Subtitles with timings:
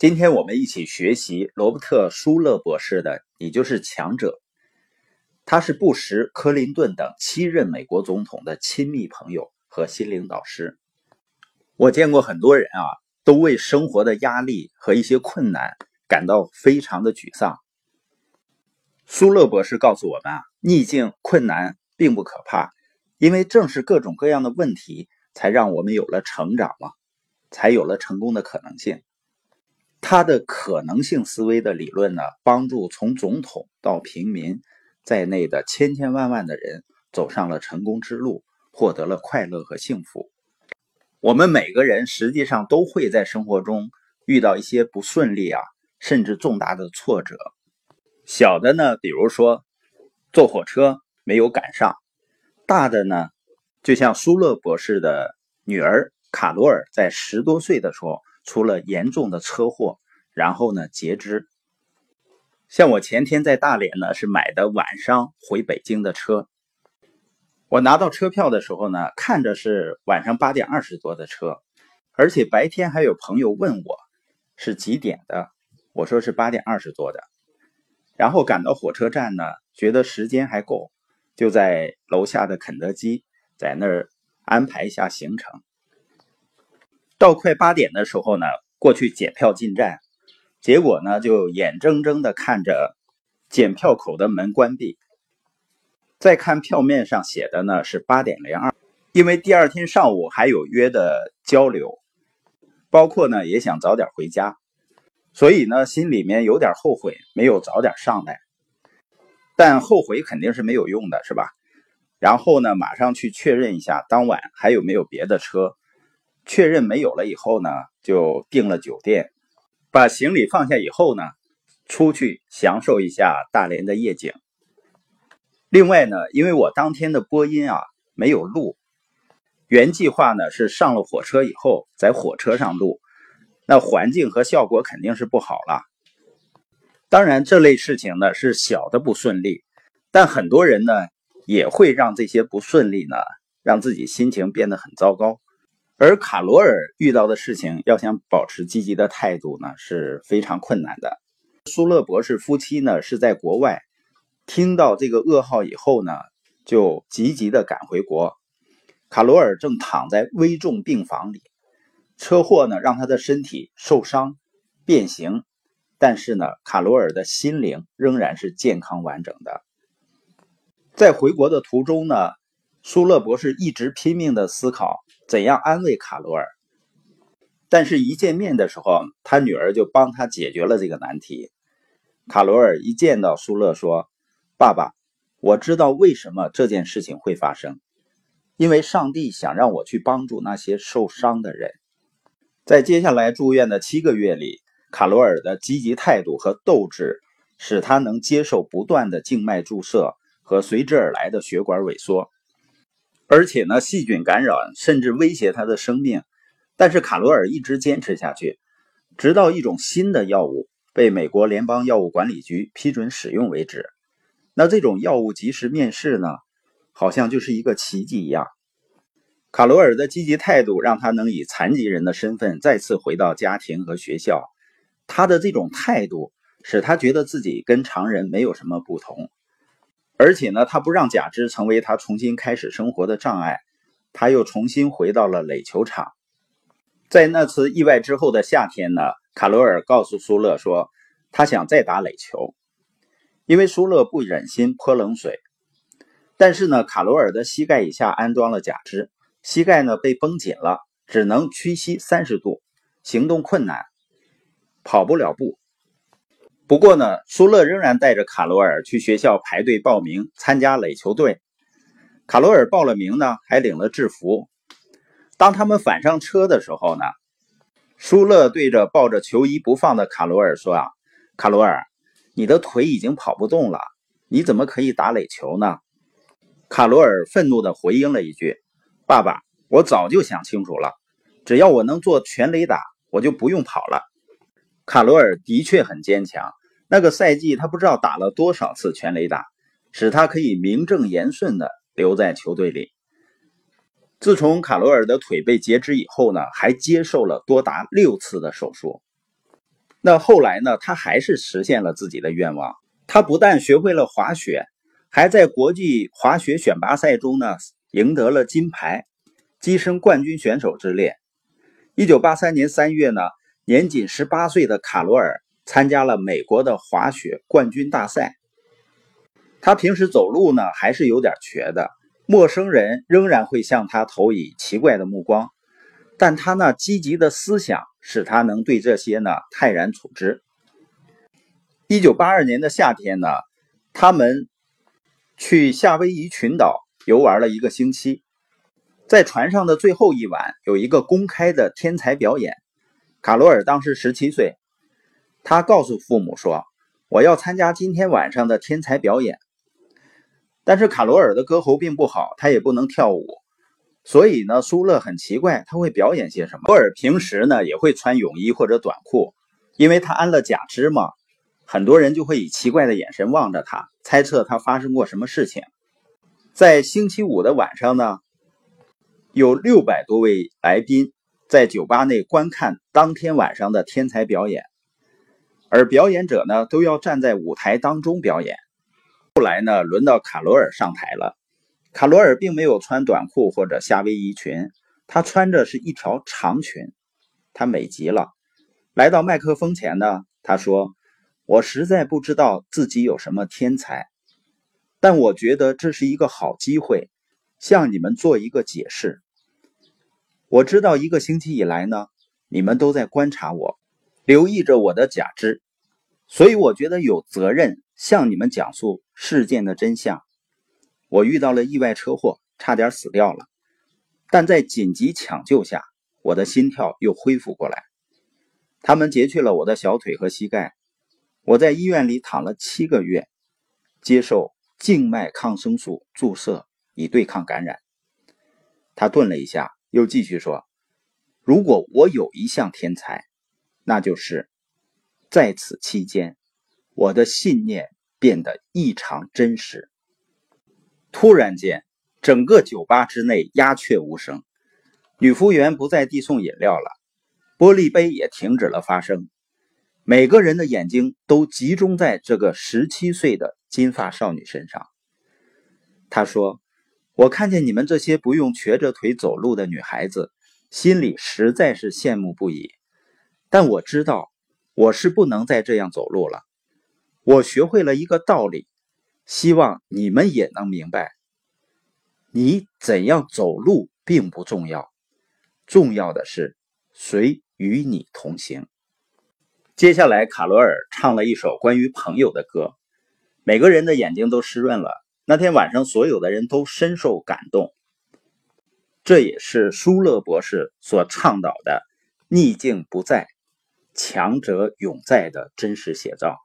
[0.00, 4.28] 今天我们一起学习罗伯特·舒勒博士的《你就是强者》。
[5.44, 10.78] 他是布什、克林顿等七任美国总统的亲密朋友和心灵导师。
[11.76, 12.80] 我见过很多人啊，
[13.24, 15.76] 都为生活的压力和一些困难
[16.08, 17.58] 感到非常的沮丧。
[19.04, 22.70] 舒勒博士告诉我们啊，逆境、困难并不可怕，
[23.18, 26.88] 因为正是各种各样的问题，才让我们有了成长嘛，
[27.50, 29.02] 才有了成功的可能性。
[30.02, 34.60] 他的可能性思维的理论呢，帮助从总统到平民
[35.04, 40.30] 在内的千千万万的人走上了成功之路，获得了快乐和幸福。
[41.20, 43.90] 我们每个人实际上都会在生活中
[44.24, 45.60] 遇到一些不顺利啊，
[45.98, 47.36] 甚至重大的挫折。
[48.24, 49.64] 小的呢，比如说
[50.32, 51.92] 坐火车没有赶上；
[52.66, 53.28] 大的呢，
[53.82, 58.22] 就像舒勒博士的女儿卡罗尔在十多岁的时候。
[58.50, 60.00] 出了严重的车祸，
[60.32, 61.46] 然后呢截肢。
[62.66, 66.48] 像我前天在大连呢，是买的晚上回北京的车。
[67.68, 71.58] 我拿到车票的时候呢，看着是晚上八点二十多的车，
[72.10, 73.96] 而且白天还有朋友问我
[74.56, 75.48] 是几点的，
[75.92, 77.20] 我说是八点二十多的。
[78.16, 79.44] 然后赶到火车站呢，
[79.74, 80.90] 觉得时间还够，
[81.36, 83.24] 就在楼下的肯德基
[83.56, 84.08] 在那儿
[84.44, 85.62] 安排一下行程。
[87.20, 88.46] 到快八点的时候呢，
[88.78, 89.98] 过去检票进站，
[90.62, 92.96] 结果呢就眼睁睁的看着
[93.50, 94.96] 检票口的门关闭。
[96.18, 98.74] 再看票面上写的呢是八点零二，
[99.12, 101.98] 因为第二天上午还有约的交流，
[102.88, 104.56] 包括呢也想早点回家，
[105.34, 108.38] 所以呢心里面有点后悔没有早点上来，
[109.58, 111.50] 但后悔肯定是没有用的，是吧？
[112.18, 115.76] 然后呢马上去确认一下当晚还有没有别的车。
[116.46, 117.70] 确认没有了以后呢，
[118.02, 119.30] 就订了酒店，
[119.90, 121.22] 把行李放下以后呢，
[121.86, 124.32] 出去享受一下大连的夜景。
[125.68, 127.80] 另外呢，因为我当天的播音啊
[128.14, 128.76] 没有录，
[129.68, 133.00] 原计划呢是上了火车以后在火车上录，
[133.66, 135.82] 那环境和效果肯定是不好了。
[137.08, 139.62] 当然，这类事情呢是小的不顺利，
[140.10, 140.92] 但很多人呢
[141.46, 143.16] 也会让这些不顺利呢
[143.62, 145.40] 让自己心情变得很糟糕。
[146.02, 151.20] 而卡罗尔遇到的事情，要想保持积极的态度呢，是非常困难的。
[151.66, 153.82] 苏勒博士夫妻呢是在国外，
[154.46, 156.12] 听到这个噩耗以后呢，
[156.64, 158.32] 就积极的赶回国。
[159.10, 161.42] 卡罗尔正躺在危重病房里，
[162.16, 164.38] 车祸呢让他的身体受伤、
[164.86, 165.42] 变形，
[165.98, 169.60] 但是呢，卡罗尔的心灵仍然是健康完整的。
[170.94, 172.30] 在回国的途中呢。
[172.82, 176.48] 苏勒博士一直拼命的思考怎样安慰卡罗尔，
[177.68, 181.52] 但是，一见面的时候，他女儿就帮他解决了这个难题。
[182.26, 184.10] 卡罗尔一见到苏勒说
[184.58, 184.90] ：“爸爸，
[185.38, 187.78] 我知道为什么这件事情会发生，
[188.56, 191.70] 因为上帝想让我去帮助那些受伤的人。”
[192.66, 194.58] 在接下来住院的七个月里，
[194.90, 197.20] 卡罗尔的积极态度和斗志
[197.56, 202.28] 使他能接受不断的静脉注射和随之而来的血管萎缩。
[203.32, 206.22] 而且呢，细菌感染甚至威胁他的生命，
[206.76, 208.58] 但是卡罗尔一直坚持下去，
[209.16, 213.86] 直到一种新的药物被美国联邦药物管理局批准使用为止。
[214.52, 216.26] 那这种药物及时面世呢，
[216.90, 218.48] 好像就是一个奇迹一样。
[219.52, 224.42] 卡罗尔的积极态度让他能以残疾人的身份再次回到家庭和学校，
[225.06, 226.32] 他的这种态度
[226.64, 229.30] 使他觉得自己跟常人没有什么不同。
[230.22, 233.56] 而且呢，他不让假肢成为他重新开始生活的障碍。
[234.12, 236.08] 他又重新回到了垒球场。
[237.08, 239.00] 在那次意外之后的夏天呢，
[239.34, 240.90] 卡罗尔告诉苏勒说，
[241.32, 242.54] 他想再打垒球，
[243.46, 245.38] 因为苏勒不忍心泼冷水。
[246.36, 249.10] 但是呢，卡罗尔的膝盖以下安装了假肢，
[249.42, 252.60] 膝盖呢被绷紧了，只能屈膝三十度，
[253.02, 253.86] 行动困难，
[254.84, 255.59] 跑不了步。
[256.70, 261.40] 不过呢，舒勒仍然带着卡罗尔去学校排队报名参加垒球队。
[262.28, 264.48] 卡罗尔报了名呢，还领了制服。
[265.36, 267.02] 当他们返上车的时候呢，
[267.96, 270.86] 舒勒对着抱着球衣不放的卡罗尔说：“啊，
[271.36, 271.82] 卡罗尔，
[272.36, 273.80] 你的腿已经跑不动了，
[274.28, 275.78] 你怎么可以打垒球呢？”
[276.70, 278.58] 卡罗尔愤怒地回应了一句
[279.08, 280.92] ：“爸爸，我早就想清楚了，
[281.44, 282.80] 只要我能做全垒打，
[283.10, 284.04] 我就不用跑了。”
[284.86, 286.48] 卡罗尔的确很坚强。
[286.90, 289.46] 那个赛季，他不知道打了多少次全垒打，
[289.92, 292.88] 使他可以名正言顺的留在球队里。
[294.18, 299.00] 自从卡罗尔的腿被截肢以后呢，还接受了多达六次的手术。
[300.00, 300.78] 那后来呢？
[300.78, 302.74] 他还是实现了自己的愿望。
[303.06, 304.64] 他不但学会了滑雪，
[305.10, 307.54] 还在国际滑雪选拔赛中呢
[307.92, 309.04] 赢得了金牌，
[309.62, 311.14] 跻身冠军选手之列。
[311.94, 313.20] 一九八三年三月呢，
[313.64, 315.40] 年仅十八岁的卡罗尔
[315.70, 318.34] 参加了美国的滑雪冠军大赛。
[319.60, 321.90] 他平时走路呢还是有点瘸的，
[322.26, 325.48] 陌生人仍然会向他投以奇怪的目光，
[326.18, 327.82] 但他那积极的思想。
[328.02, 330.42] 使他能对这些呢泰然处之。
[331.86, 333.28] 一九八二年的夏天呢，
[333.92, 334.48] 他们
[335.36, 338.22] 去夏威夷群岛游玩了一个星期，
[339.06, 342.54] 在船上的最后一晚有一个公开的天才表演。
[343.20, 344.54] 卡罗尔当时十七岁，
[345.42, 346.64] 他告诉父母说
[347.08, 349.38] ：“我要参加今天晚上的天才表演。”
[350.64, 353.26] 但是卡罗尔的歌喉并不好，他也不能跳舞。
[354.04, 356.62] 所以呢，苏勒很奇怪，他会表演些什么？
[356.66, 359.34] 罗尔平时呢也会穿泳衣或者短裤，
[359.76, 361.10] 因为他安了假肢嘛。
[361.66, 365.62] 很多人就会以奇怪的眼神望着他，猜测他发生过什么事情。
[366.52, 368.18] 在星期五的晚上呢，
[369.32, 371.12] 有六百多位来宾
[371.48, 374.64] 在酒吧内观看当天晚上的天才表演，
[375.70, 378.56] 而表演者呢都要站在舞台当中表演。
[379.34, 381.38] 后来呢，轮到卡罗尔上台了。
[381.92, 384.68] 卡罗尔并没有穿短裤或者夏威夷裙，
[385.06, 386.92] 他穿着是一条长裙，
[387.52, 388.28] 他美极了。
[388.94, 390.94] 来到麦克风前呢，他说
[391.46, 394.06] ：“我实在不知道自己有什么天才，
[395.00, 397.08] 但我觉得这是一个好机会，
[397.58, 399.20] 向你们做一个解释。
[400.48, 402.06] 我知道一个星期以来呢，
[402.48, 403.79] 你们都在观察我，
[404.30, 405.60] 留意着我的假肢，
[406.28, 410.22] 所以我觉得有责任向你们讲述事件的真相。”
[411.10, 413.46] 我遇到了意外车祸，差点死掉了，
[414.30, 415.82] 但在紧急抢救下，
[416.22, 417.82] 我的心跳又恢复过来。
[418.82, 420.74] 他们截去了我的小腿和膝盖，
[421.42, 423.26] 我在医院里躺了七个月，
[424.00, 427.80] 接受静脉抗生素注射以对抗感染。
[428.94, 430.64] 他顿了一下，又继续说
[431.42, 433.24] ：“如果我有一项天才，
[433.84, 434.48] 那就是
[435.30, 436.36] 在此期间，
[436.94, 437.88] 我的信念
[438.18, 439.88] 变得异常真实。”
[441.12, 441.84] 突然间，
[442.22, 444.44] 整个酒吧之内鸦雀无声，
[445.18, 446.90] 女服务员不再递送饮料了，
[447.58, 449.28] 玻璃杯也停止了发声。
[450.04, 454.86] 每个人的眼睛都集中在这个十七岁的金发少女身上。
[456.08, 456.60] 他说
[457.14, 460.32] ：“我看见你们这些不用瘸着腿走路的女孩子，
[460.70, 462.70] 心里实在是羡慕不已。
[463.50, 464.30] 但我知道，
[464.74, 466.40] 我是不能再这样走路了。
[467.24, 468.66] 我学会了一个道理。”
[469.26, 471.12] 希望你们也能明白，
[472.32, 474.90] 你怎样走路并不重要，
[475.66, 476.56] 重要的是
[476.92, 478.66] 谁与你同行。
[479.76, 482.74] 接下来，卡罗尔唱了一首关于朋友的歌，
[483.44, 484.90] 每个人的眼睛都湿润了。
[485.24, 487.72] 那天晚上，所有的人都深受感动。
[489.04, 491.82] 这也是舒勒博士所倡导的
[492.26, 493.28] “逆境不在，
[493.94, 496.36] 强者永在”的真实写照。